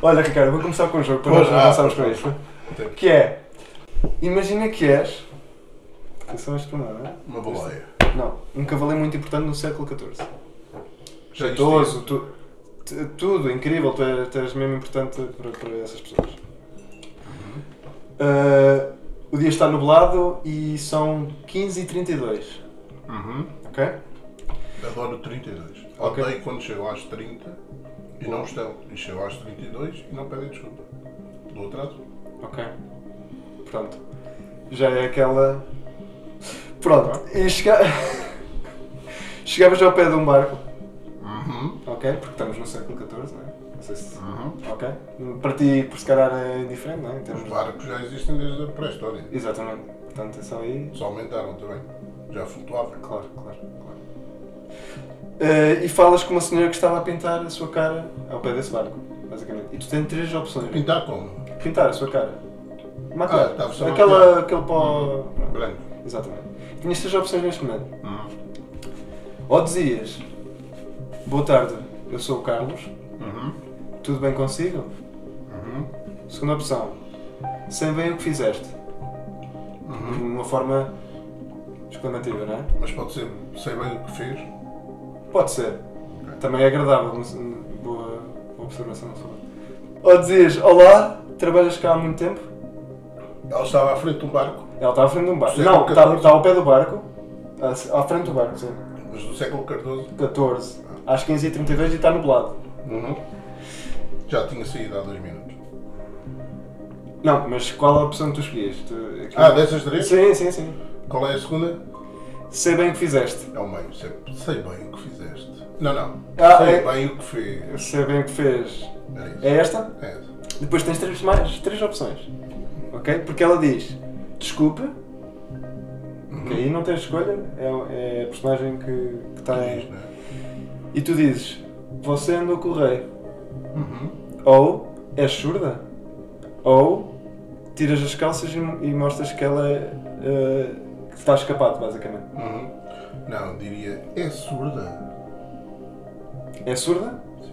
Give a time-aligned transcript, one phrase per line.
[0.00, 2.34] Olha, Ricardo, vou começar com um jogo para nós ah, avançarmos com isto.
[2.96, 3.42] Que é.
[4.22, 5.24] Imagina que és.
[6.26, 7.14] Atenção a pormenor, não é?
[7.26, 7.84] Uma baleia.
[8.14, 10.26] Não, um cavaleiro muito importante no século XIV.
[11.32, 12.26] Já Jeitoso, tu,
[12.84, 16.30] tu- tudo incrível, tu és, tu mesmo importante para, para essas pessoas.
[18.20, 18.92] Ah,
[19.30, 22.42] o dia está nublado e são 15h32,
[23.08, 23.46] Uhum.
[23.66, 23.88] ok?
[24.86, 25.86] Adoro 32.
[25.98, 26.22] Ok.
[26.22, 27.50] Odeio quando chegam às 30
[28.20, 28.74] e não estão.
[28.90, 30.82] E chegam às 32 e não pedem desculpa.
[31.52, 32.00] Do atraso.
[32.42, 32.64] Ok.
[33.70, 33.98] Pronto.
[34.70, 35.64] Já é aquela.
[36.80, 37.20] Pronto.
[37.36, 37.78] E chega...
[39.44, 40.56] chegavas ao pé de um barco,
[41.22, 41.78] Uhum.
[41.86, 42.12] ok?
[42.14, 43.52] Porque estamos no século XIV, não é?
[43.76, 44.18] Não sei se.
[44.18, 44.52] Uhum.
[44.70, 44.88] Ok?
[45.42, 47.20] Para ti, por se calhar, é indiferente, não é?
[47.20, 49.24] Os de- barcos já existem desde a pré-história.
[49.32, 49.82] Exatamente.
[50.04, 50.90] Portanto, atenção aí.
[50.94, 51.80] Só aumentaram também.
[52.30, 52.90] Já flutuava.
[52.96, 53.98] Claro, claro, claro.
[55.40, 58.52] Eh, e falas com uma senhora que estava a pintar a sua cara ao pé
[58.52, 58.98] desse barco,
[59.30, 59.66] basicamente.
[59.72, 60.68] E tu tens três opções.
[60.70, 61.30] Pintar como?
[61.62, 62.30] Pintar a sua cara.
[63.14, 63.52] Maquiar.
[63.58, 65.24] Ah, a Aquela, aquele pó.
[65.52, 65.76] Branco.
[66.04, 66.42] Exatamente.
[66.80, 67.86] Tinhas três opções neste momento.
[68.04, 68.28] Uhum.
[69.48, 70.18] Ou dizias:
[71.26, 71.74] Boa tarde,
[72.10, 72.80] eu sou o Carlos,
[73.20, 73.52] Uhum.
[74.02, 74.78] tudo bem consigo?
[75.52, 75.84] Uhum.
[76.28, 76.90] Segunda opção:
[77.70, 78.66] Sei bem o que fizeste.
[79.88, 80.12] Uhum.
[80.18, 80.92] De uma forma
[81.90, 82.64] exclamativa, não é?
[82.80, 84.38] Mas pode ser, sei bem o que fez.
[85.32, 85.74] Pode ser.
[86.40, 87.12] Também é agradável.
[87.16, 88.18] mas, hum, Boa,
[88.56, 89.08] boa observação.
[90.02, 92.40] Ou dizias: Olá, trabalhas cá há muito tempo?
[93.50, 95.60] Ela estava à frente de um barco, Ela está à frente de um barco.
[95.60, 96.16] Não, está, XIV.
[96.16, 97.02] está ao pé do barco.
[97.60, 98.68] À, frente do barco, sim.
[99.12, 100.14] mas do século XIV.
[100.18, 100.80] 14.
[101.06, 102.56] Às 15h32 e está nublado.
[102.86, 103.16] Uhum.
[104.28, 105.54] Já tinha saído há dois minutos.
[107.22, 108.76] Não, mas qual a opção que tu escolhias?
[108.86, 108.94] Tu,
[109.34, 110.06] Ah, dessas três?
[110.06, 110.74] Sim, sim, sim.
[111.08, 111.78] Qual é a segunda?
[112.50, 113.50] Sei bem o que fizeste.
[113.54, 113.92] É o meio.
[113.94, 115.17] Sei, sei bem o que fizeste.
[115.80, 116.14] Não, não.
[116.38, 117.82] Ah, sei é- bem o que fez.
[117.84, 118.88] Sei bem o que fez.
[119.42, 119.48] É.
[119.48, 119.90] É esta?
[120.02, 120.28] É essa.
[120.60, 122.18] Depois tens três, mais, três opções.
[122.92, 123.20] Ok?
[123.20, 123.96] Porque ela diz:
[124.38, 124.82] Desculpe.
[126.46, 127.38] Que aí não tens escolha.
[127.58, 128.84] É, é a personagem que,
[129.34, 129.90] que está Diz, em.
[129.90, 129.98] né?
[130.94, 131.62] E tu dizes:
[132.02, 133.06] Você anda a correr.
[133.74, 134.10] Uhum.
[134.44, 135.80] Ou és surda.
[136.64, 137.14] Ou
[137.76, 139.92] tiras as calças e, e mostras que ela
[141.10, 142.24] que está escapado, basicamente.
[142.34, 142.70] Uhum.
[143.28, 145.07] Não, diria, é surda.
[146.70, 147.22] É surda?
[147.42, 147.52] Sim.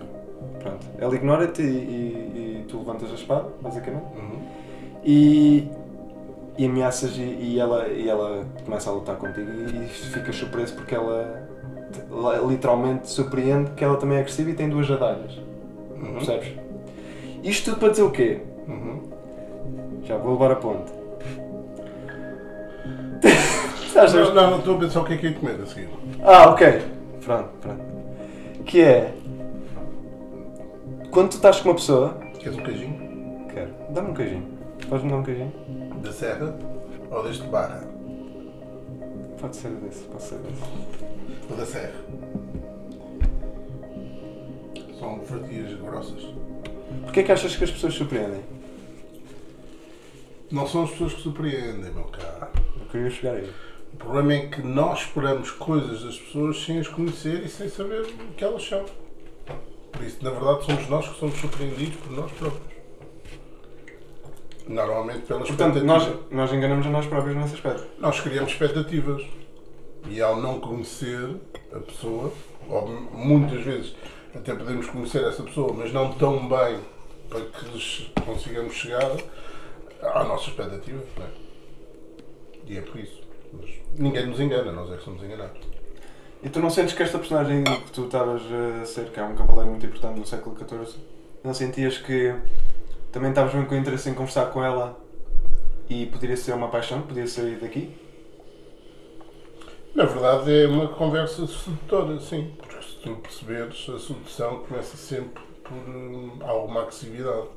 [0.59, 0.86] Pronto.
[1.00, 4.06] Ela ignora-te e, e- e tu levantas a espada, basicamente.
[4.18, 4.40] Uhum.
[5.03, 5.68] E,
[6.58, 10.96] e ameaças e, e ela, e ela começa a lutar contigo e, ficas surpreso porque
[10.96, 11.48] ela
[11.92, 15.38] te- li- literalmente te surpreende que ela também é agressiva e tem duas adagas.
[15.96, 16.14] Uhum.
[16.16, 16.50] Percebes?
[17.44, 18.42] Isto tudo para dizer o quê?
[18.68, 19.02] Uhum.
[20.04, 20.92] Já vou levar a ponte.
[23.96, 25.88] Não, não, não estou a pensar o que é que é comer a seguir.
[26.22, 26.81] Ah, ok.
[27.24, 27.94] Pronto, pronto.
[28.66, 29.14] Que é.
[31.12, 32.20] Quando tu estás com uma pessoa.
[32.40, 33.48] Queres um queijinho?
[33.53, 33.74] Quero.
[33.92, 34.48] Dá-me um queijinho.
[34.90, 35.53] Podes-me dar um queijinho?
[36.02, 36.58] Da serra
[37.12, 37.88] ou deste barra?
[39.40, 40.64] Pode ser desse, pode ser desse.
[41.50, 41.94] Ou da serra?
[45.00, 46.24] São fatias grossas.
[47.04, 48.42] Porquê é que achas que as pessoas surpreendem?
[50.52, 52.52] Não são as pessoas que surpreendem, meu caro.
[52.80, 53.50] Eu queria chegar aí.
[53.95, 58.01] O problema é que nós esperamos coisas das pessoas sem as conhecer e sem saber
[58.01, 58.83] o que elas são.
[59.89, 62.75] Por isso, na verdade, somos nós que somos surpreendidos por nós próprios.
[64.67, 66.19] Normalmente pelas Portanto, expectativas.
[66.29, 67.88] nós, nós enganamos a nós próprios nesse aspecto.
[67.97, 69.25] Nós criamos expectativas.
[70.09, 71.33] E ao não conhecer
[71.73, 72.33] a pessoa,
[72.69, 73.95] ou muitas vezes
[74.35, 76.79] até podemos conhecer essa pessoa, mas não tão bem
[77.29, 79.16] para que lhes consigamos chegar
[80.01, 81.01] à nossa expectativa.
[81.21, 81.45] É?
[82.68, 83.25] E é por isso.
[83.60, 85.62] Mas ninguém nos engana, nós é que somos enganados.
[86.44, 88.42] E tu não sentes que esta personagem que tu estavas
[88.81, 91.00] a ser, que é um cavaleiro muito importante no século XIV,
[91.44, 92.36] não sentias que
[93.12, 95.00] também estavas bem com interesse em conversar com ela
[95.90, 97.96] e poderia ser uma paixão, podia sair daqui?
[99.96, 102.54] Na verdade é uma conversa sedutora, sim.
[102.58, 107.48] Porque se tu perceberes, a sedução começa sempre por hum, alguma agressividade.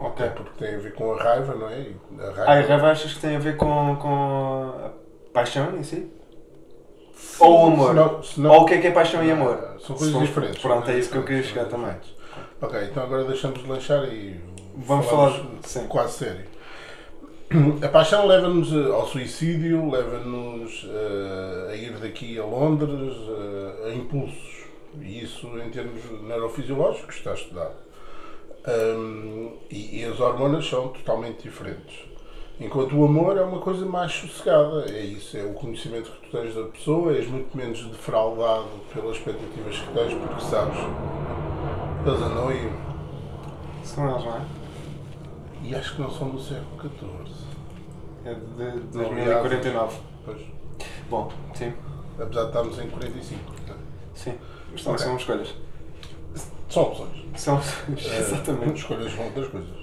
[0.00, 0.26] Ok.
[0.34, 1.86] Porque tem a ver com a raiva, não é?
[2.18, 4.90] A raiva, Ah, e raiva achas que tem a ver com, com a
[5.32, 6.10] paixão em si?
[7.38, 7.88] Ou o amor?
[7.90, 9.76] Se não- se não- Ou o que é que é paixão e amor?
[9.86, 10.62] São coisas for- diferentes.
[10.62, 11.94] Pronto, são é isso que eu queria chegar são também.
[12.62, 14.40] Ok, então agora deixamos de lanchar e
[14.76, 15.86] Vamos falar- sim.
[15.86, 16.44] quase sério.
[17.84, 23.16] A paixão leva-nos eh, ao suicídio, leva-nos eh, a ir daqui a Londres,
[23.84, 24.60] eh, a impulsos.
[25.00, 27.74] E isso, em termos neurofisiológicos, está estudado.
[28.68, 32.10] Hum, e, e as hormonas são totalmente diferentes.
[32.60, 34.84] Enquanto o amor é uma coisa mais sossegada.
[34.90, 39.16] É isso, é o conhecimento que tu tens da pessoa, és muito menos defraudado pelas
[39.16, 40.76] expectativas que tens, porque sabes,
[42.06, 42.70] eles andam aí.
[43.82, 44.42] São eles, não é?
[45.62, 47.46] E acho que não são do século XIV.
[48.26, 49.96] É de 2049.
[50.26, 50.42] Pois.
[51.08, 51.72] Bom, sim.
[52.18, 53.52] Apesar de estarmos em 45.
[53.68, 53.76] né?
[54.14, 54.34] Sim.
[54.70, 55.06] Mas também Ok.
[55.06, 55.54] são escolhas.
[56.70, 57.24] São opções.
[57.36, 57.58] São.
[57.58, 58.78] Eh, Exatamente.
[58.78, 59.76] Escolhas vão outras coisas.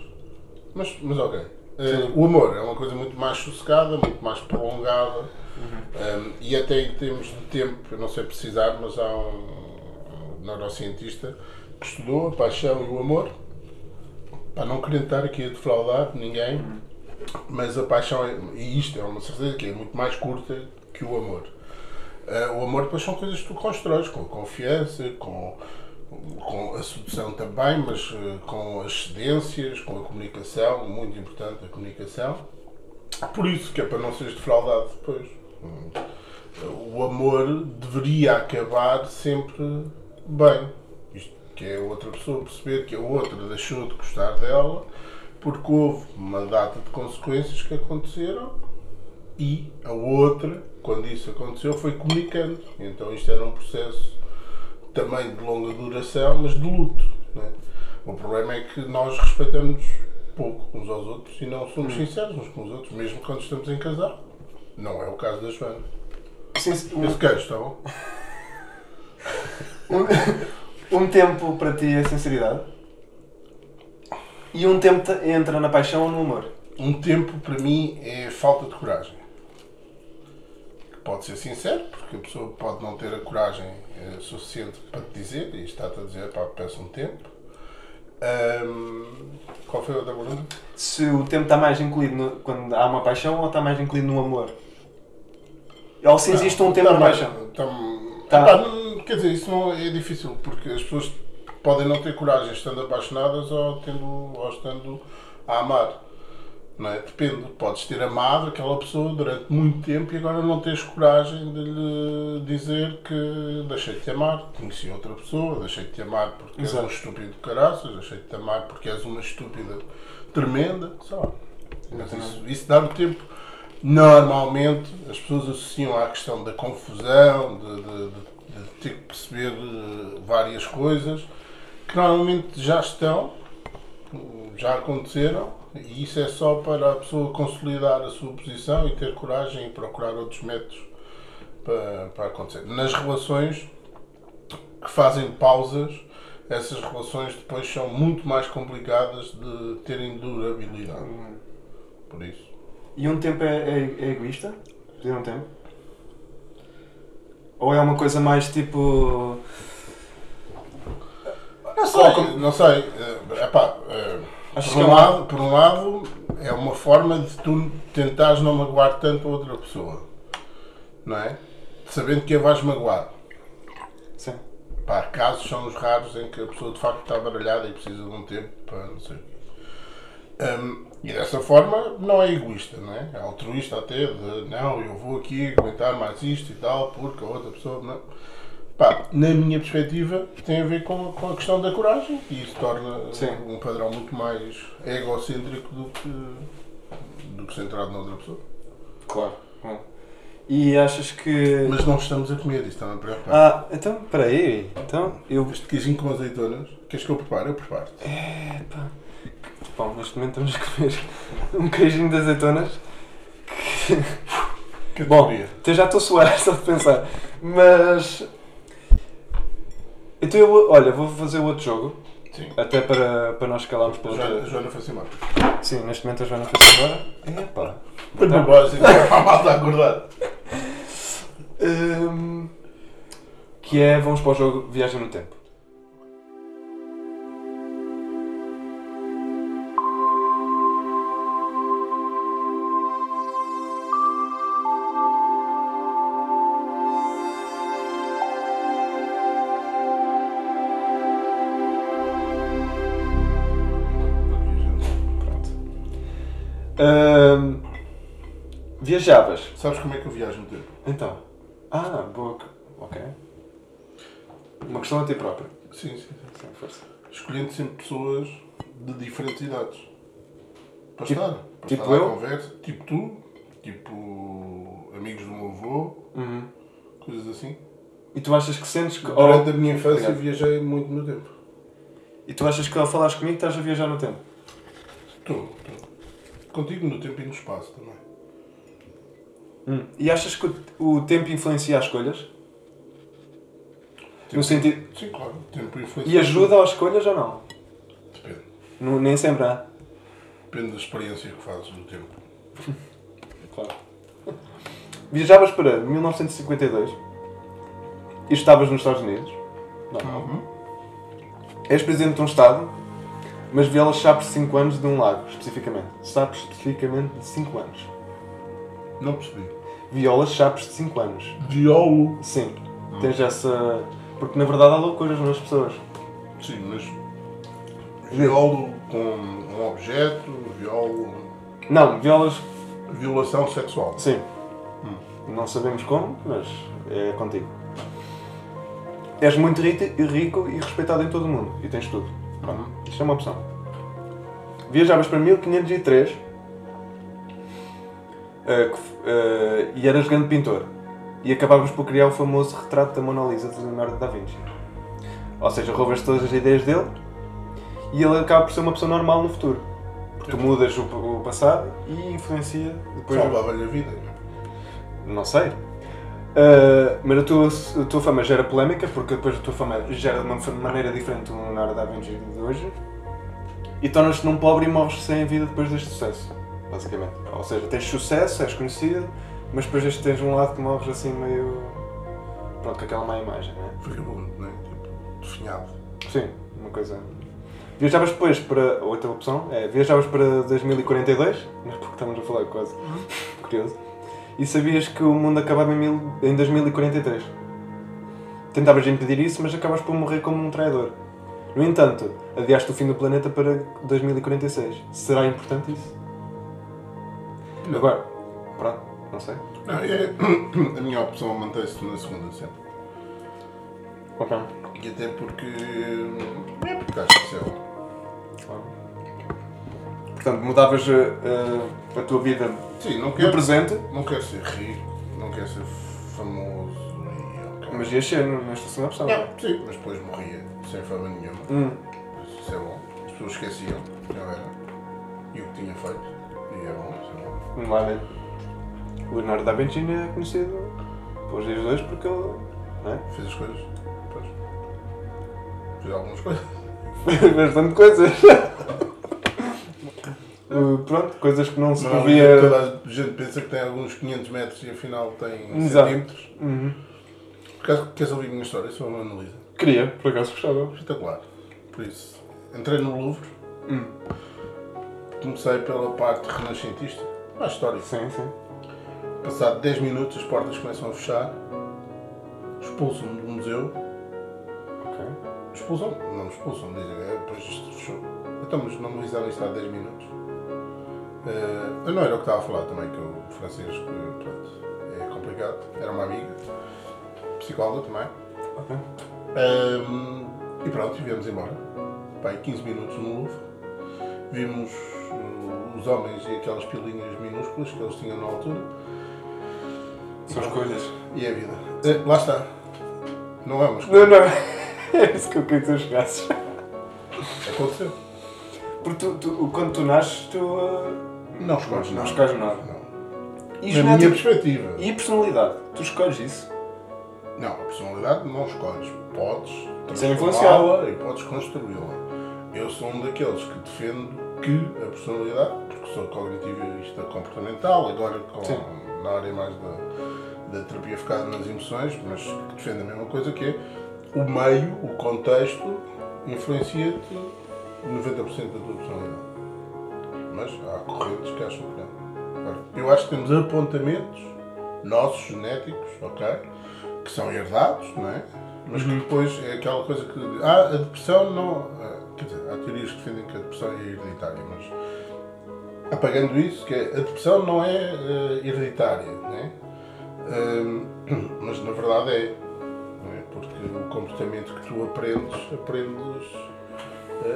[0.73, 1.39] Mas, mas ok.
[1.77, 2.13] Eh, Sim.
[2.15, 5.25] o amor é uma coisa muito mais sossegada, muito mais prolongada.
[5.57, 6.29] Uhum.
[6.29, 11.37] Um, e até em termos de tempo, eu não sei precisar, mas há um neurocientista
[11.79, 13.29] que estudou a paixão e o amor.
[14.55, 16.59] Para não querer estar aqui a defraudar ninguém,
[17.49, 20.63] mas a paixão, é, e isto é uma certeza que é muito mais curta
[20.93, 21.47] que o amor.
[22.27, 25.57] Uh, o amor depois são coisas que tu constróis com confiança, com,
[26.09, 31.67] com a sedução também, mas uh, com as cedências, com a comunicação, muito importante a
[31.67, 32.37] comunicação.
[33.33, 35.27] Por isso que é para não seres defraudado depois.
[36.93, 39.85] O amor deveria acabar sempre
[40.25, 40.69] bem.
[41.13, 44.85] Isto que é outra pessoa perceber que a outra deixou de gostar dela
[45.39, 48.53] porque houve uma data de consequências que aconteceram
[49.37, 52.59] e a outra, quando isso aconteceu, foi comunicando.
[52.79, 54.17] Então isto era um processo
[55.01, 57.05] também de longa duração, mas de luto.
[57.35, 57.49] né?
[58.05, 59.83] O problema é que nós respeitamos
[60.35, 63.67] pouco uns aos outros e não somos sinceros uns com os outros, mesmo quando estamos
[63.69, 64.23] em casal.
[64.77, 65.79] Não é o caso da Joana.
[66.57, 67.05] Sim, sim.
[67.05, 67.77] Esse queijo, está bom?
[69.89, 72.59] Um, um tempo para ti é sinceridade.
[74.53, 76.51] E um tempo te- entra na paixão ou no amor.
[76.77, 79.13] Um tempo para mim é falta de coragem.
[81.05, 83.65] Pode ser sincero, porque a pessoa pode não ter a coragem
[83.99, 87.23] eh, suficiente para te dizer, e está-te a dizer, pá, peço um tempo.
[88.21, 89.05] Ahm,
[89.67, 90.55] qual foi a outra pergunta?
[90.75, 94.07] Se o tempo está mais incluído no- quando há uma paixão ou está mais incluído
[94.07, 94.49] no amor.
[96.03, 97.47] Ou se existe um tempo de Tá mais- paixão.
[97.49, 97.65] tá-
[98.29, 98.41] Tá.
[98.41, 101.11] Epá, não- quer dizer, isso não é difícil, porque as pessoas
[101.63, 104.99] podem não ter coragem estando apaixonadas ou, tendo, ou estando
[105.47, 106.03] a amar.
[106.77, 106.99] Não é?
[106.99, 107.43] Depende.
[107.57, 112.41] Podes ter amado aquela pessoa durante muito tempo e agora não tens coragem de lhe
[112.45, 116.69] dizer que deixei de te amar, conheci outra pessoa, deixei de te amar porque és
[116.69, 116.85] Exato.
[116.85, 119.79] um estúpido de caraças, deixei de te amar porque és uma estúpida
[120.33, 120.91] tremenda.
[121.09, 121.29] Lá.
[121.91, 123.23] Mas isso, isso dá o tempo.
[123.81, 129.51] Normalmente as pessoas associam à questão da confusão, de, de- de- de ter que perceber
[129.51, 131.21] eh, várias coisas
[131.87, 133.33] que normalmente já estão,
[134.55, 135.51] já aconteceram,
[135.85, 139.69] e isso é só para a pessoa consolidar a sua posição e ter coragem e
[139.69, 140.79] procurar outros métodos
[141.63, 142.65] para, para acontecer.
[142.65, 143.69] Nas relações
[144.81, 145.93] que fazem pausas,
[146.49, 151.05] essas relações depois são muito mais complicadas de terem durabilidade.
[152.09, 152.47] Por isso.
[152.95, 154.53] E um tempo é, é- é egoísta?
[154.97, 155.45] Pedir um tempo?
[157.59, 159.39] Ou é uma coisa mais tipo.
[161.75, 162.79] Não sei, Coloca- não sei.
[162.79, 164.19] eh, epá, eh,
[164.57, 166.03] Acho por, um lado, por um lado,
[166.41, 170.01] é uma forma de tu tentares não magoar tanto a outra pessoa.
[171.05, 171.37] Não é?
[171.85, 173.09] Sabendo que a vais magoar.
[174.17, 174.33] Sim.
[174.83, 178.01] Pá, casos são os raros em que a pessoa de facto está baralhada e precisa
[178.01, 179.25] de um tempo para não sei o quê.
[180.39, 183.11] Hum, e dessa forma não é egoísta, não é?
[183.13, 187.27] É altruísta até, de não, eu vou aqui aguentar mais isto e tal, porque a
[187.27, 187.83] outra pessoa.
[187.83, 188.01] Não.
[188.77, 192.55] Pá, na minha perspectiva, tem a ver com, com a questão da coragem e isso
[192.59, 193.31] torna Sim.
[193.47, 194.55] um padrão muito mais
[194.85, 196.09] egocêntrico do que,
[197.35, 198.39] do que centrado na outra pessoa.
[199.07, 199.33] Claro.
[199.63, 199.81] Bom.
[200.47, 201.65] E achas que.
[201.67, 203.35] Mas não estamos a comer, isso está-me a preocupar.
[203.35, 204.69] Ah, então, peraí.
[204.77, 205.49] Então, eu.
[205.51, 207.49] Este queijinho com azeitonas, queres que eu prepare?
[207.49, 207.87] Eu preparo.
[208.01, 208.87] Epá.
[209.77, 210.99] Bom, neste momento estamos a comer
[211.65, 212.79] um queijinho de azeitonas.
[213.89, 214.03] Bom,
[214.95, 215.49] Categoria.
[215.59, 217.07] até já estou a suar só de pensar.
[217.41, 218.27] Mas.
[220.21, 221.95] Então eu olha, vou fazer outro jogo.
[222.33, 222.49] Sim.
[222.55, 224.41] Até para, para nós calarmos pela a.
[224.41, 225.05] Joana foi assim mal.
[225.61, 227.05] Sim, neste momento a Joana fez agora.
[227.41, 227.75] Epá.
[228.15, 228.75] Foi para baixo,
[229.11, 230.07] a malta acordar.
[231.59, 232.47] Hum,
[233.61, 235.36] que é, vamos para o jogo Viagem no Tempo.
[259.07, 259.51] Viajavas.
[259.55, 260.63] Sabes como é que eu viajo no tempo?
[260.85, 261.17] Então.
[261.71, 262.37] Ah, boa.
[262.79, 263.01] Ok.
[264.67, 265.47] Uma questão a ti próprio.
[265.71, 265.97] Sim, sim.
[265.97, 266.15] sim.
[266.41, 266.81] Sem força.
[267.11, 268.27] Escolhendo sempre pessoas
[268.81, 269.79] de diferentes idades.
[270.95, 271.33] Para Tipo- estar.
[271.59, 272.09] Para tipo estar eu?
[272.09, 272.55] conversa.
[272.61, 273.17] Tipo tu.
[273.63, 275.95] Tipo amigos do meu avô.
[276.15, 276.43] Uhum.
[276.99, 277.57] Coisas assim.
[278.15, 279.05] E tu achas que sentes que.
[279.07, 280.37] Durante ou- a minha infância Obrigado.
[280.37, 281.29] viajei muito no tempo.
[282.27, 284.17] E tu achas que ao falares comigo estás a viajar no tempo?
[285.19, 285.87] Estou, estou.
[286.51, 287.93] Contigo no tempo e no espaço também.
[289.67, 289.83] Hum.
[289.97, 292.17] E achas que o, tempo influencia as escolhas?
[293.97, 294.87] No Tempo- sentido.
[294.97, 295.33] Sim, claro.
[295.51, 296.13] Tempo influencia.
[296.15, 297.41] E ajuda às escolhas ou não?
[298.13, 298.39] Depende.
[298.79, 299.65] Não- nem sempre há.
[300.51, 302.05] Depende da experiência que fazes no tempo.
[303.55, 303.71] Claro.
[305.11, 306.91] Viajavas para 1952
[308.29, 309.31] e estavas nos Estados Unidos.
[309.91, 310.19] Não.
[310.19, 310.41] Uhum.
[311.67, 312.69] És presidente de um Estado,
[313.51, 315.87] mas violas chapes de 5 anos de um lago, especificamente.
[316.03, 317.79] Chapes especificamente de 5 anos.
[319.01, 319.41] Não percebi.
[319.91, 321.35] Violas chapes de 5 anos.
[321.49, 322.17] Violo.
[322.21, 322.53] Sim.
[323.01, 323.83] Tens essa.
[324.19, 325.73] Porque na verdade há loucuras nas pessoas.
[326.41, 326.83] Sim, mas.
[328.11, 331.07] Violo com um objeto, violo.
[331.69, 332.33] Não, violas.
[332.91, 333.93] Violação sexual.
[333.97, 334.19] Sim.
[335.27, 336.47] Não sabemos como, mas
[336.89, 337.45] é contigo.
[339.19, 341.51] És muito ri- rico e respeitado em todo o mundo.
[341.63, 342.07] E tens tudo.
[342.39, 342.63] Pronto.
[342.87, 343.35] Isto é uma opção.
[344.71, 346.15] Viajavas para 1503
[348.51, 350.63] f- eh, e eras grande pintor.
[351.23, 354.37] E acabavas por criar o famoso retrato da Mona Lisa de Leonardo da Vinci.
[355.39, 356.85] Ou seja, roubas todas as ideias dele
[357.93, 359.59] e ele acaba por ser uma pessoa normal no futuro.
[360.17, 363.19] Porque tu mudas o, o passado e influencia depois.
[363.19, 363.91] Salvava-lhe a vida.
[365.05, 365.47] não sei.
[365.49, 367.47] Uh, mas a tua,
[367.81, 371.31] a tua fama gera polémica, porque depois a tua fama gera de uma maneira diferente
[371.31, 372.71] do Leonardo da Vinci de hoje.
[373.81, 376.31] E tornas-te num pobre e morres sem vida depois deste sucesso,
[376.71, 377.13] basicamente.
[377.31, 379.07] Ou seja, tens sucesso, és conhecido,
[379.53, 381.61] mas depois deste tens um lado que morres assim meio.
[382.61, 383.69] Pronto, com aquela má imagem, não é?
[383.81, 384.51] Vagabundo, não é?
[384.51, 385.71] Tipo, definhado.
[386.09, 386.27] Sim,
[386.59, 386.99] uma coisa.
[387.79, 388.83] Viajavas depois para.
[388.83, 392.73] Outra opção é viajavas para 2042, mas porque estamos a falar quase.
[393.41, 393.75] Curioso.
[394.39, 397.23] E sabias que o mundo acabava em, mil, em 2043.
[398.53, 400.91] Tentavas impedir isso, mas acabas por morrer como um traidor.
[401.55, 404.75] No entanto, adiaste o fim do planeta para 2046.
[404.91, 406.06] Será importante isso?
[407.67, 407.77] Não.
[407.77, 408.05] Agora,
[408.57, 408.79] pronto,
[409.11, 409.35] não sei.
[409.65, 410.13] Não, é,
[410.77, 412.55] a minha opção mantém-se na segunda sempre.
[414.19, 414.37] Ok.
[414.81, 415.45] E até porque.
[416.67, 417.67] É porque acho que isso é bom.
[418.45, 418.63] Claro.
[420.13, 424.99] Portanto, mudavas eh, a tua vida Sim, não no quero, presente, não quero ser rico,
[425.17, 425.63] não quero ser
[426.15, 426.87] famoso
[427.77, 429.07] mas ias ser nesta segunda opção.
[429.07, 429.27] não é?
[429.39, 431.39] Sim, mas depois morria sem fama nenhuma.
[431.49, 431.71] Hum.
[432.39, 432.79] Isso é bom.
[433.05, 434.43] As pessoas esqueciam eu era
[435.35, 435.99] e o que tinha feito.
[436.55, 437.36] E é bom, isso é bom.
[437.65, 437.99] Ver.
[439.11, 440.53] O Leonardo da Vinci é conhecido
[441.29, 442.33] pelos dias hoje porque ele.
[442.83, 442.97] Não é?
[443.15, 443.57] Fez as coisas.
[444.13, 444.25] Pois.
[445.81, 446.43] Fez algumas coisas.
[447.19, 448.11] Fez bastante coisas.
[450.49, 452.39] Uh, pronto, coisas que não se previa.
[452.39, 455.89] toda a gente pensa que tem alguns 500 metros e afinal tem Exato.
[455.89, 456.29] centímetros.
[456.39, 456.73] Uhum.
[457.57, 458.71] Por acaso, queres ouvir a minha história?
[458.71, 459.33] Sou uma analisa.
[459.57, 460.71] Queria, por acaso gostava.
[460.73, 461.19] Espetacular.
[461.73, 462.23] Por isso,
[462.57, 463.27] entrei no Louvre,
[463.69, 463.83] Hum.
[465.21, 467.03] comecei pela parte renascentista,
[467.39, 467.83] mais histórica.
[467.85, 468.27] Sim, sim.
[469.23, 471.33] Passado 10 minutos as portas começam a fechar,
[472.61, 473.73] expulsam-me do museu,
[474.85, 475.05] Ok.
[475.53, 477.99] expulsam não me expulsam, dizem, é, depois isto fechou.
[478.43, 480.05] Então, mas não me avisaram isto há 10 minutos.
[481.27, 484.49] Eh, eu não era o que estava a falar também, que o francês, que, pronto,
[485.01, 486.33] é complicado, era uma amiga,
[487.39, 488.07] psicóloga também.
[488.55, 488.75] Ok.
[489.35, 490.25] Ahm,
[490.65, 491.51] e pronto, viemos embora.
[492.23, 493.33] Pai, 15 minutos no Louvre.
[494.31, 494.96] Vimos uh,
[495.77, 498.61] os homens e aquelas pilinhas minúsculas que eles tinham na altura.
[500.27, 500.83] São escolhas.
[501.15, 501.53] E é a vida.
[501.85, 502.45] Eh, lá está.
[503.45, 504.05] Não é uma escolha.
[504.05, 504.27] Não, não.
[504.93, 506.29] É isso que eu queria que tu chegasses.
[507.49, 507.91] Aconteceu.
[508.83, 510.39] Porque tu, tu- quando tu nasces, tu.
[510.39, 510.87] uh,
[511.41, 512.09] Não escolhes Não nada.
[512.09, 512.55] escolhes nada.
[512.55, 512.77] Não.
[513.61, 514.75] E, Na minha perspectiva.
[514.77, 515.55] e personalidade?
[515.75, 516.49] Tu escolhes isso?
[517.37, 518.89] Não, a personalidade não escolhes.
[519.13, 521.93] Podes transformá-la e podes construí-la.
[522.53, 524.09] Eu sou um daqueles que defendo
[524.41, 528.59] que a personalidade, porque sou cognitivista comportamental, agora com, Sim.
[529.03, 533.31] na área mais da, da terapia focada nas emoções, mas que defendo a mesma coisa
[533.31, 533.55] que é
[534.15, 535.79] o meio, o contexto,
[536.27, 537.17] influencia-te
[537.85, 539.27] 90% da tua personalidade.
[540.33, 541.97] Mas há correntes que acham que não.
[542.75, 544.21] Eu acho que temos apontamentos
[544.83, 546.27] nossos, genéticos, ok?
[547.03, 548.23] Que são herdados, não é?
[548.69, 550.19] Mas que depois é aquela coisa que.
[550.43, 551.71] Ah, a depressão não.
[551.81, 555.93] ah, Quer dizer, há teorias que defendem que a depressão é hereditária, mas.
[555.93, 559.51] Apagando isso, que é, a depressão não é eh, hereditária, não é?
[560.29, 560.85] Ahm,
[561.41, 562.23] mas na verdade é.
[562.25, 563.23] É?
[563.31, 566.35] Porque o comportamento que tu aprendes, aprendes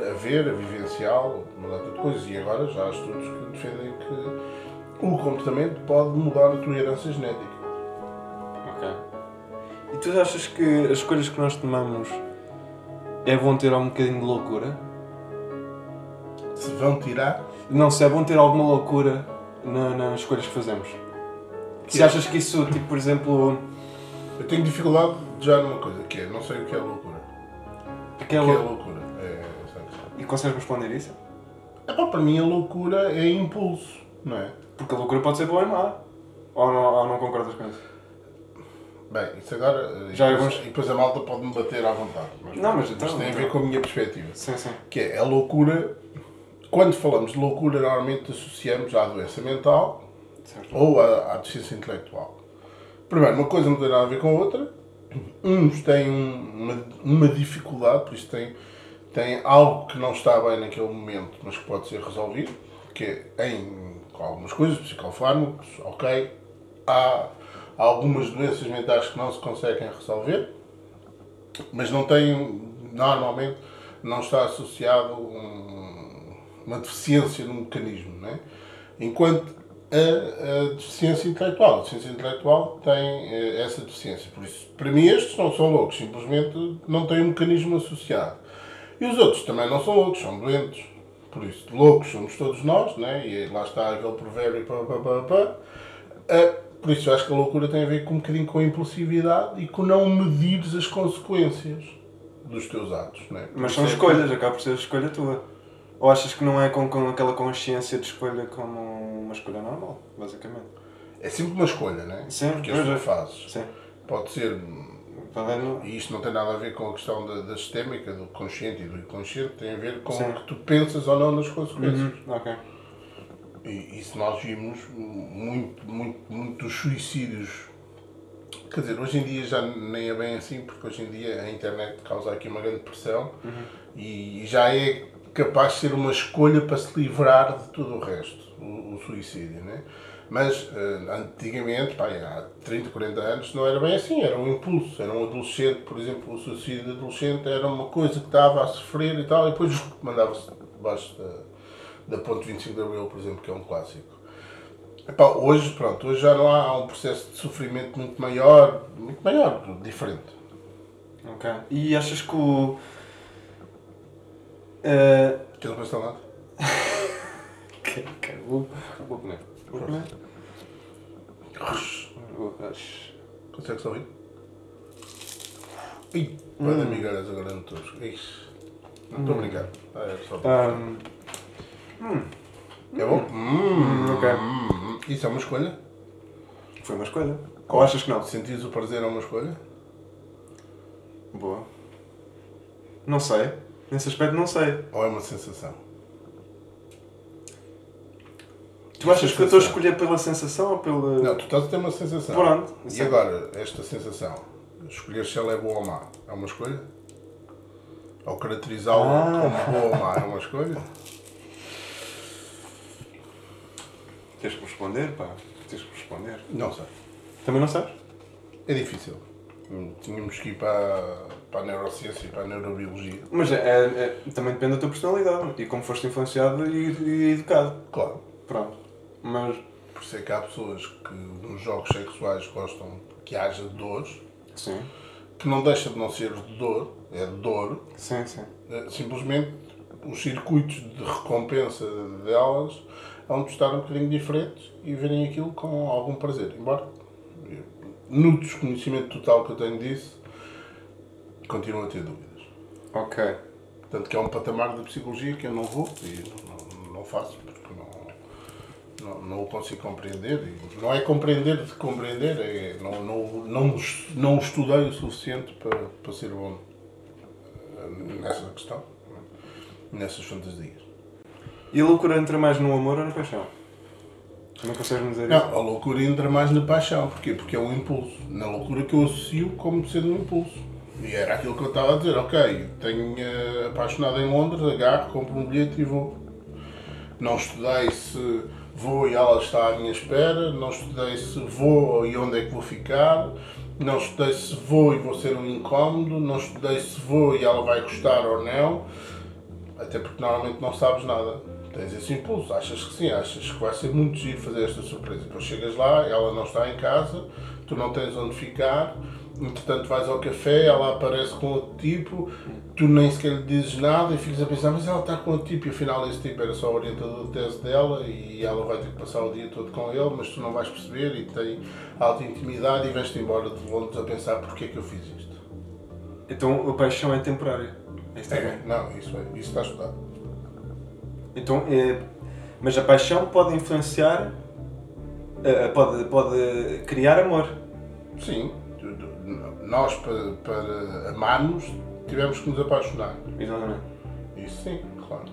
[0.09, 2.27] a ver, a vivenciá-lo, uma data de coisas.
[2.27, 7.11] E agora já há estudos que defendem que o comportamento pode mudar a tua herança
[7.11, 7.61] genética.
[8.75, 9.10] Ok.
[9.93, 12.07] E tu achas que as escolhas que nós tomamos
[13.25, 14.77] é bom ter um bocadinho de loucura?
[16.55, 19.25] Se vão tirar, Não, se é bom ter alguma loucura
[19.63, 20.87] na- nas escolhas que fazemos.
[21.87, 22.05] Se é?
[22.05, 23.57] achas que isso, tipo, por exemplo,
[24.39, 27.15] eu tenho dificuldade já numa coisa, que é, não sei o que é loucura.
[28.19, 28.59] O que é aquela.
[28.61, 29.01] loucura?
[29.21, 29.41] É,
[29.73, 29.85] sabe?
[30.17, 31.11] E consegues responder isso?
[31.87, 34.49] Epá, para mim a loucura é impulso, não é?
[34.77, 35.93] Porque a loucura pode ser boa e má.
[36.53, 37.79] Ou não, ou não concordas com isso?
[39.11, 40.09] Bem, isso agora.
[40.13, 42.29] Já e, é depois, e depois a malta pode me bater à vontade.
[42.41, 43.49] Mas, Não, mas então- tem a ver então.
[43.51, 44.27] com a minha perspectiva.
[44.33, 44.69] Sim, sim.
[44.89, 45.97] Que é a loucura.
[46.69, 50.05] Quando falamos de loucura, normalmente associamos à doença mental
[50.45, 50.73] Certo.
[50.73, 52.37] ou à, à deficiência intelectual.
[53.09, 54.71] Primeiro, uma coisa não tem nada a ver com a outra.
[55.43, 58.55] Uns têm um- uma, uma dificuldade, por isso têm,
[59.13, 62.53] têm algo que não está bem naquele momento, mas que pode ser resolvido,
[62.95, 63.03] que
[63.37, 66.31] é em algumas coisas, psicofármacos, ok.
[66.87, 67.27] Há
[67.81, 70.49] algumas doenças mentais que não se conseguem resolver,
[71.73, 72.61] mas não tem,
[72.93, 73.57] normalmente,
[74.03, 76.35] não está associado um-
[76.65, 78.39] uma deficiência no mecanismo, não é?
[78.99, 79.55] Enquanto
[79.91, 85.07] a, a deficiência intelectual, a deficiência intelectual tem eh, essa deficiência, por isso, para mim
[85.07, 88.37] estes não são loucos, simplesmente não têm um mecanismo associado.
[88.99, 90.85] E os outros também não são loucos, são doentes.
[91.31, 93.27] Por isso, loucos somos todos nós, né?
[93.27, 95.55] e lá está aquele provérbio, pá, pá, pá, pá.
[96.29, 98.59] Ah, por isso, eu acho que a loucura tem a ver com um bocadinho com
[98.59, 101.83] a impulsividade e com não medires as consequências
[102.45, 103.21] dos teus atos.
[103.29, 103.47] Né?
[103.53, 105.43] Por Mas são é que- escolhas, acaba por ser a escolha tua.
[105.99, 110.01] Ou achas que não é com, com aquela consciência de escolha como uma escolha normal,
[110.17, 110.65] basicamente?
[111.21, 112.25] É sempre uma escolha, né?
[112.29, 112.93] Sim, Porque as é.
[112.95, 113.51] tu fazes.
[113.51, 113.63] Sim.
[114.07, 114.59] Pode ser,
[115.35, 118.25] não- e isto não tem nada a ver com a questão da, da sistémica, do
[118.27, 120.23] consciente e do inconsciente, tem a ver com Sim.
[120.31, 122.01] o que tu pensas ou não nas consequências.
[122.27, 122.33] Uhum.
[123.63, 127.69] E isso nós vimos muito, muito, muito dos suicídios.
[128.73, 131.49] Quer dizer, hoje em dia já nem é bem assim, porque hoje em dia a
[131.49, 133.31] internet causa aqui uma grande pressão
[133.95, 138.53] e já é capaz de ser uma escolha para se livrar de tudo o resto,
[138.59, 139.83] o, o suicídio, né?
[140.31, 145.01] Mas eh, antigamente, pá, há 30, 40 anos, não era bem assim, era um impulso.
[145.01, 148.67] Era um adolescente, por exemplo, o suicídio de adolescente era uma coisa que estava a
[148.67, 151.43] sofrer e tal, e depois mandava-se debaixo da,
[152.07, 154.19] da Ponte 25 de Abril, por exemplo, que é um clássico.
[155.07, 159.21] Epá, hoje, pronto, hoje já não há, há um processo de sofrimento muito maior, muito
[159.23, 160.23] maior, diferente.
[161.25, 161.49] Ok.
[161.69, 162.77] E achas que o.
[164.83, 166.17] eh, Queres mais lado?
[167.83, 168.67] que- que- Vou
[169.07, 169.39] vou comer.
[169.69, 170.03] Vou comer.
[173.51, 174.05] Consegues ouvir?
[176.13, 177.61] Ih, vai dar migalhas agora no
[179.11, 179.69] não estou a brincar.
[179.95, 180.39] Ah, é só...
[182.97, 183.25] É bom?
[183.31, 184.29] Hum, ok.
[184.33, 185.79] hum, Isso é uma escolha?
[186.83, 187.37] foi uma escolha.
[187.69, 188.23] Ou achas que não?
[188.23, 189.55] Sentires o prazer é uma escolha?
[191.33, 191.63] Boa.
[193.05, 193.51] Não sei.
[193.91, 194.83] Nesse aspecto não sei.
[194.91, 195.73] Ou é uma sensação?
[198.99, 199.79] Tu achas que eu estou a Sensação.
[199.81, 201.19] escolher pela sensação ou pela.
[201.19, 202.35] Não, tu estás a ter uma sensação.
[202.35, 202.73] Pronto.
[202.91, 204.35] E agora, esta sensação?
[204.89, 206.81] Escolher se ela é boa ou má é uma escolha?
[208.25, 209.41] Ou caracterizá-la Ah.
[209.65, 210.77] como boa ou má é uma escolha?
[214.41, 215.29] Tens que responder, pá.
[215.69, 216.39] Tens que responder.
[216.49, 216.85] Não sei.
[217.45, 217.91] Também não sabes?
[218.67, 219.15] É difícil.
[219.69, 223.21] Hum, Tínhamos que ir para, para a neurociência e para a neurobiologia.
[223.31, 227.31] Mas é, é- é- também depende da tua personalidade e como foste influenciado e, e
[227.33, 227.81] educado.
[227.91, 228.21] Claro.
[228.47, 228.77] Pronto.
[229.23, 229.55] Mas.
[229.93, 234.19] Por isso é que há pessoas que nos jogos sexuais gostam que haja dores,
[234.55, 234.81] Sim.
[235.37, 238.41] que não deixa de não ser dor, é dor, Sim, sim.
[238.69, 239.53] É, simplesmente
[240.03, 241.85] os circuitos de recompensa
[242.25, 242.81] delas
[243.31, 246.53] vão estar um bocadinho diferentes e verem aquilo com algum prazer.
[246.59, 246.85] Embora,
[248.09, 250.19] no desconhecimento total que eu tenho disso,
[251.47, 252.43] continuo a ter dúvidas.
[252.93, 253.23] Ok.
[253.79, 257.37] Portanto, que é um patamar de psicologia que eu não vou e não, não faço
[257.37, 260.53] porque não, não, não o consigo compreender.
[260.73, 263.75] E não é compreender de compreender, é não, não, não,
[264.13, 266.57] não estudei o suficiente para, para ser bom
[267.77, 268.83] eh, nessa questão,
[269.89, 270.90] nessas fantasias.
[271.73, 273.45] E a loucura entra mais no amor ou na paixão?
[274.63, 275.29] Não consegues dizer isso?
[275.29, 277.07] Não, a loucura entra mais na paixão.
[277.07, 277.33] Porquê?
[277.33, 278.17] Porque é um impulso.
[278.29, 280.59] Na loucura que eu associo como sendo um impulso.
[281.01, 282.17] E era aquilo que eu estava a dizer.
[282.17, 286.17] Ok, tenho eh, apaixonado em Londres, agarro, compro um bilhete e vou.
[287.19, 288.41] Não estudei se
[288.75, 290.51] vou e ela está à minha espera.
[290.51, 293.31] Não estudei se vou e onde é que vou ficar.
[293.79, 296.19] Não estudei se vou e vou ser um incómodo.
[296.19, 298.85] Não estudei se vou e ela vai gostar ou não.
[299.79, 301.60] Até porque normalmente não sabes nada.
[301.73, 305.23] Tens esse impulso, achas que sim, achas que vai ser muito giro fazer esta surpresa.
[305.23, 307.27] Depois chegas lá, ela não está em casa,
[307.65, 308.97] tu não tens onde ficar,
[309.39, 312.29] entretanto vais ao café, ela aparece com outro tipo,
[312.75, 315.47] tu nem sequer lhe dizes nada e ficas a pensar, mas ela está com outro
[315.47, 318.77] tipo e afinal esse tipo era só o orientador de tese dela e ela vai
[318.77, 321.61] ter que passar o dia todo com ele, mas tu não vais perceber e tem
[321.99, 325.39] alta intimidade e vais-te embora de Londres a pensar porque é que eu fiz isto.
[326.29, 327.75] Então a paixão é temporária.
[328.15, 330.10] É É, não, isso, é, isso está estudado.
[331.35, 331.99] Então, é,
[332.61, 334.31] mas a paixão pode influenciar,
[335.43, 337.47] eh, pode, pode criar amor.
[338.19, 338.51] Sim,
[339.63, 341.71] nós para, para amarmos
[342.07, 343.15] tivemos que nos apaixonar.
[343.39, 343.81] Exatamente.
[344.37, 345.23] Isso sim, claro.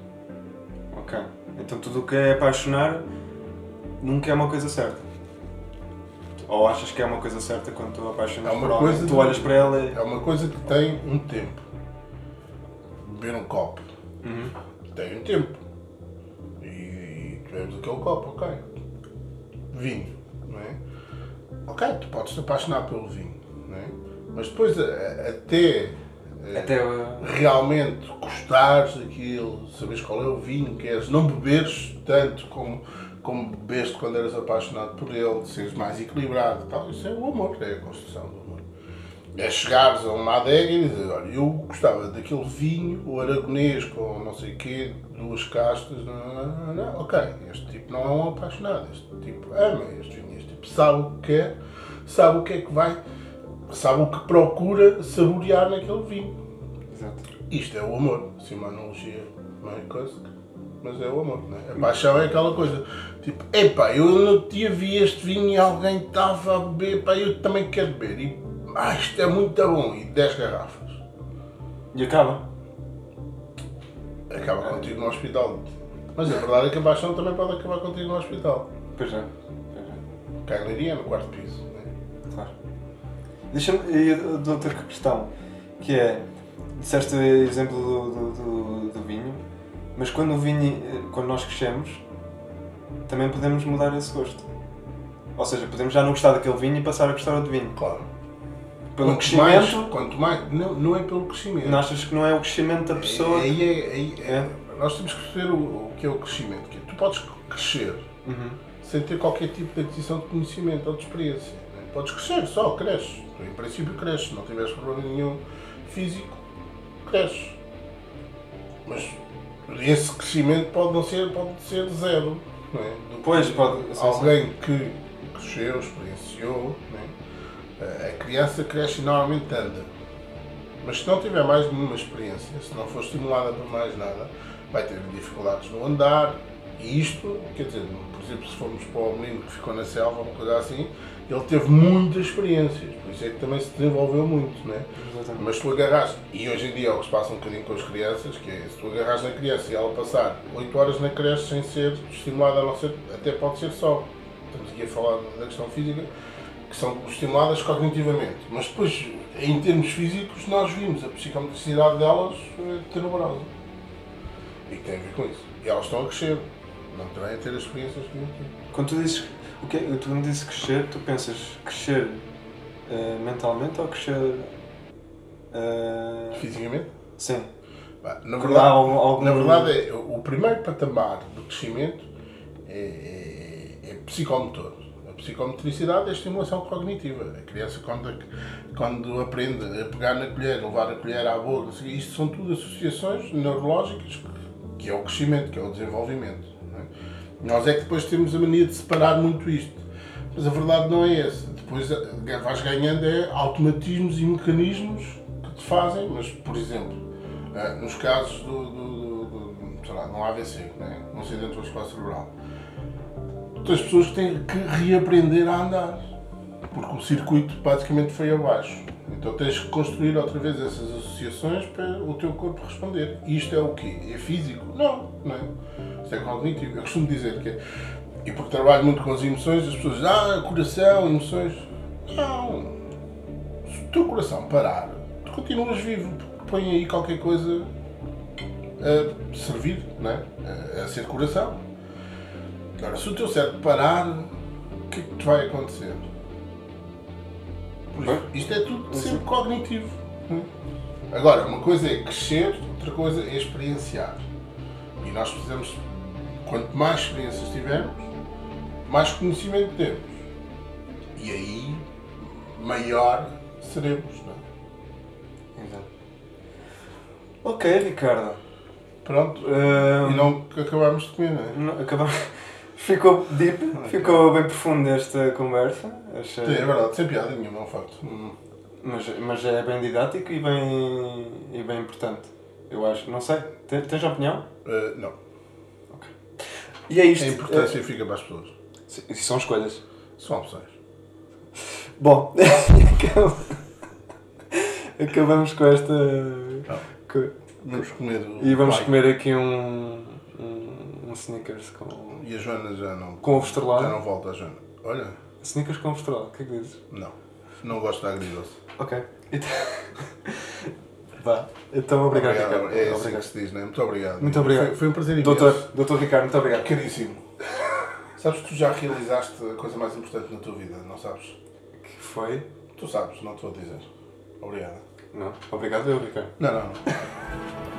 [0.96, 1.18] Ok.
[1.58, 3.02] Então tudo o que é apaixonar
[4.02, 4.96] nunca é uma coisa certa.
[6.46, 9.06] Ou achas que é uma coisa certa quando tu apaixonas É uma por alguém, coisa
[9.06, 9.92] tu de- olhas para ela e...
[9.94, 11.60] É uma coisa que tem um tempo.
[13.08, 13.80] Beber um copo
[14.24, 14.48] Uhum.
[14.94, 15.58] tem um tempo.
[17.58, 18.48] Tivemos aquele copo, ok.
[19.72, 20.16] Vinho,
[20.48, 20.76] não é?
[21.66, 23.34] Ok, tu podes te apaixonar pelo vinho,
[23.68, 23.88] não é?
[24.32, 25.90] Mas depois, até,
[26.44, 26.78] eh, Até
[27.24, 32.82] realmente gostares daquilo, saberes qual é o vinho que queres, não beberes tanto como,
[33.22, 37.56] como bebeste quando eras apaixonado por ele, seres mais equilibrado tal, isso é o amor,
[37.60, 38.60] é a construção do amor.
[39.36, 44.20] É chegares a uma adega e dizer, olha, eu gostava daquele vinho, o aragonês com
[44.20, 47.18] não sei o quê, duas castas, não, não, não, não, ok,
[47.50, 51.10] este tipo não é um apaixonado, este tipo ama este vinho, este tipo sabe o
[51.10, 51.56] que quer,
[52.06, 52.96] sabe o que é que vai,
[53.70, 56.36] sabe o que procura saborear naquele vinho.
[56.92, 57.22] Exato.
[57.50, 59.24] Isto é o amor, assim uma analogia,
[59.62, 60.14] não é coisa,
[60.82, 61.72] mas é o amor, não é?
[61.72, 62.84] A paixão é aquela coisa,
[63.22, 67.40] tipo, epá, eu no dia vi este vinho e alguém estava a beber, pá, eu
[67.40, 70.88] também quero beber, e ah, isto é muito bom, e 10 garrafas.
[71.94, 72.47] E acaba.
[74.42, 75.60] Acaba contigo no hospital.
[76.16, 78.70] Mas a verdade é que a paixão também pode acabar contigo no hospital.
[78.96, 79.24] Pois é.
[80.46, 80.84] Pois é.
[80.86, 81.62] Cá no quarto piso.
[81.62, 81.82] Né?
[82.34, 82.50] Claro.
[83.52, 85.28] Deixa-me ir de outra questão,
[85.80, 86.22] que é,
[86.80, 89.32] disseste o exemplo do, do, do, do vinho,
[89.96, 91.90] mas quando o vinho, eh, quando nós crescemos,
[93.08, 94.44] também podemos mudar esse gosto.
[95.36, 97.72] Ou seja, podemos já não gostar daquele vinho e passar a gostar do vinho.
[97.76, 98.00] Claro.
[98.98, 101.68] Pelo quanto crescimento, Mais, quanto mais, não, não é pelo crescimento.
[101.68, 103.40] não achas que não é o crescimento da pessoa?
[103.40, 104.48] Aí é, aí é- É.
[104.78, 106.68] Nós temos que perceber o, o que é o crescimento.
[106.68, 107.94] Que é, tu podes crescer
[108.26, 108.50] Uhum.
[108.82, 111.52] sem ter qualquer tipo de aquisição de conhecimento ou de experiência.
[111.76, 111.82] né?
[111.94, 113.22] Podes crescer só, cresces.
[113.36, 115.36] Tu, em princípio cresces, se não tiveres problema nenhum
[115.90, 116.36] físico,
[117.10, 117.50] cresces.
[118.86, 119.10] Mas
[119.80, 122.40] esse crescimento pode não ser, pode ser zero.
[122.72, 122.84] Não é?
[123.10, 123.84] Do que Pois, pode-.
[123.98, 124.90] Alguém que
[125.34, 127.02] cresceu, experienciou, não é?
[127.80, 129.84] A criança cresce e normalmente anda.
[130.84, 134.28] Mas se não tiver mais nenhuma experiência, se não for estimulada por mais nada,
[134.72, 136.34] vai ter dificuldades no andar.
[136.80, 140.20] E isto, quer dizer, por exemplo, se formos para o menino que ficou na selva,
[140.20, 140.88] uma coisa assim,
[141.28, 144.82] ele teve muitas experiências, por isso é que também se desenvolveu muito, não é?
[145.12, 145.42] Exatamente.
[145.42, 147.64] Mas se tu agarras, e hoje em dia é o que se passa um bocadinho
[147.64, 151.00] com as crianças, que é se tu agarras na criança e ela passar 8 horas
[151.00, 154.04] na creche sem ser estimulada, a não ser, até pode ser só.
[154.46, 156.02] Estamos aqui a falar da questão física,
[156.70, 158.36] que são estimuladas cognitivamente.
[158.50, 159.06] Mas depois,
[159.40, 163.40] em termos físicos, nós vimos a psicomotricidade delas eh, tenebrosa.
[164.70, 165.44] E tem a ver com isso.
[165.64, 166.38] E elas estão a crescer,
[166.98, 168.48] não também a ter as experiências que eu tive.
[168.72, 169.24] Quando tu dizes,
[169.62, 172.08] o que, tu me dizes crescer, tu pensas crescer
[172.90, 174.34] eh, mentalmente ou crescer...
[175.54, 176.86] eh, Fisicamente?
[177.16, 177.42] sim.
[178.02, 182.04] Pá, Na verdade, algum- na verdade é, o primeiro patamar do crescimento
[182.68, 184.72] é, é, é psicomotor.
[185.18, 187.34] Psicomotricidade é estimulação cognitiva.
[187.36, 188.18] A criança, quando,
[188.76, 192.52] quando aprende a pegar na colher, levar a colher à boca, não isto são tudo
[192.52, 194.22] associações neurológicas
[194.78, 196.46] que, é o crescimento, que é o desenvolvimento.
[196.70, 196.84] não é?
[197.42, 199.78] Nós é que depois temos a mania de separar muito isto.
[200.34, 201.48] Mas a verdade não é essa.
[201.48, 205.04] Depois eh, vais ganhando é automatismos e mecanismos
[205.42, 206.96] que te fazem, mas, por exemplo,
[207.56, 211.02] ah, nos casos do, do, do, do sei lá, num AVC, né?
[211.12, 212.32] um acidente vascular cerebral,
[213.68, 215.98] tens pessoas têm que reaprender a andar,
[216.72, 218.82] porque o circuito basicamente foi abaixo.
[219.12, 223.18] Então tens que construir outra vez essas associações para o teu corpo responder.
[223.26, 223.98] Isto é o quê?
[224.14, 224.64] É físico?
[224.74, 226.02] Não, não é.
[226.02, 226.76] Isto é cognitivo.
[226.76, 227.58] Eu costumo dizer que é,
[228.24, 231.52] e porque trabalho muito com as emoções, as pessoas dizem, ah, coração, emoções.
[232.14, 232.78] Não.
[233.66, 234.88] Se o teu coração parar,
[235.26, 237.66] tu continuas vivo, porque põe aí qualquer coisa
[238.80, 240.22] a servir, não é?
[240.82, 241.67] a ser coração.
[242.78, 245.94] Agora, se o teu cérebro parar, o que é que te vai acontecer?
[248.00, 249.88] Isso, isto é tudo sempre cognitivo.
[250.30, 251.16] é?
[251.16, 254.16] Agora, uma coisa é crescer, outra coisa é experienciar.
[255.12, 255.74] nós precisamos,
[256.48, 257.90] quanto mais experiências tivermos,
[258.88, 259.98] mais conhecimento temos.
[261.16, 261.74] E aí,
[262.60, 263.28] maior
[263.60, 264.32] seremos, não
[265.62, 265.66] é?
[265.66, 265.84] Exato.
[267.42, 268.34] Ok, Ricardo.
[269.02, 269.40] Pronto.
[270.10, 271.52] E não acabámos de comer, não é?
[271.74, 272.12] não- acabamos.
[272.78, 273.58] Ficou deep,
[273.90, 275.92] ficou bem profundo esta conversa.
[276.14, 276.46] Achei.
[276.46, 277.98] Sim, é verdade, sem piada nenhuma, é um facto.
[278.06, 278.30] Hum.
[278.82, 282.22] Mas, mas é bem didático e bem, e bem importante.
[282.70, 283.10] Eu acho.
[283.10, 283.38] Não sei.
[283.66, 284.44] Tens, tens opinião?
[284.64, 285.12] Eh, não.
[286.88, 287.24] E é isto.
[287.24, 288.48] A importância fica para as pessoas.
[289.10, 289.82] Eh, são escolhas.
[290.16, 290.68] São opções.
[292.00, 292.34] Bom,
[295.00, 295.94] acabamos- com esta.
[297.08, 297.30] co-
[297.64, 298.84] Vamos comer E vamos pai.
[298.84, 300.04] comer aqui um,
[300.38, 302.20] um, um Snickers com.
[302.24, 303.16] E a Joana já não.
[303.16, 303.82] Com ovo estrelado?
[303.82, 304.56] Já não volta a Joana.
[304.84, 305.08] Olha,
[305.42, 306.78] Snickers com ovo estrelado, o que é que dizes?
[306.92, 307.28] não.
[307.64, 308.52] Não gosto de agridoce.
[308.78, 309.02] Ok.
[309.32, 309.48] Então...
[311.24, 311.48] Vá.
[311.72, 312.68] Então, obrigado, Ricardo.
[312.68, 313.20] É assim obrigado.
[313.20, 313.64] que se diz, não é?
[313.64, 314.22] Muito obrigado.
[314.22, 314.66] Muito obrigado.
[314.68, 316.64] Foi, foi um prazer Doutor, doutor Ricardo, muito obrigado.
[316.64, 317.16] Caríssimo.
[318.16, 321.36] Sabes que tu já realizaste a coisa mais importante na tua vida, não sabes?
[321.82, 322.46] Que foi?
[322.76, 323.80] Tu sabes, não estou a dizer.
[324.40, 324.78] Obrigado.
[325.12, 325.32] Não.
[325.50, 326.28] Obrigado, eu, Ricardo.
[326.38, 327.77] Não, não, não.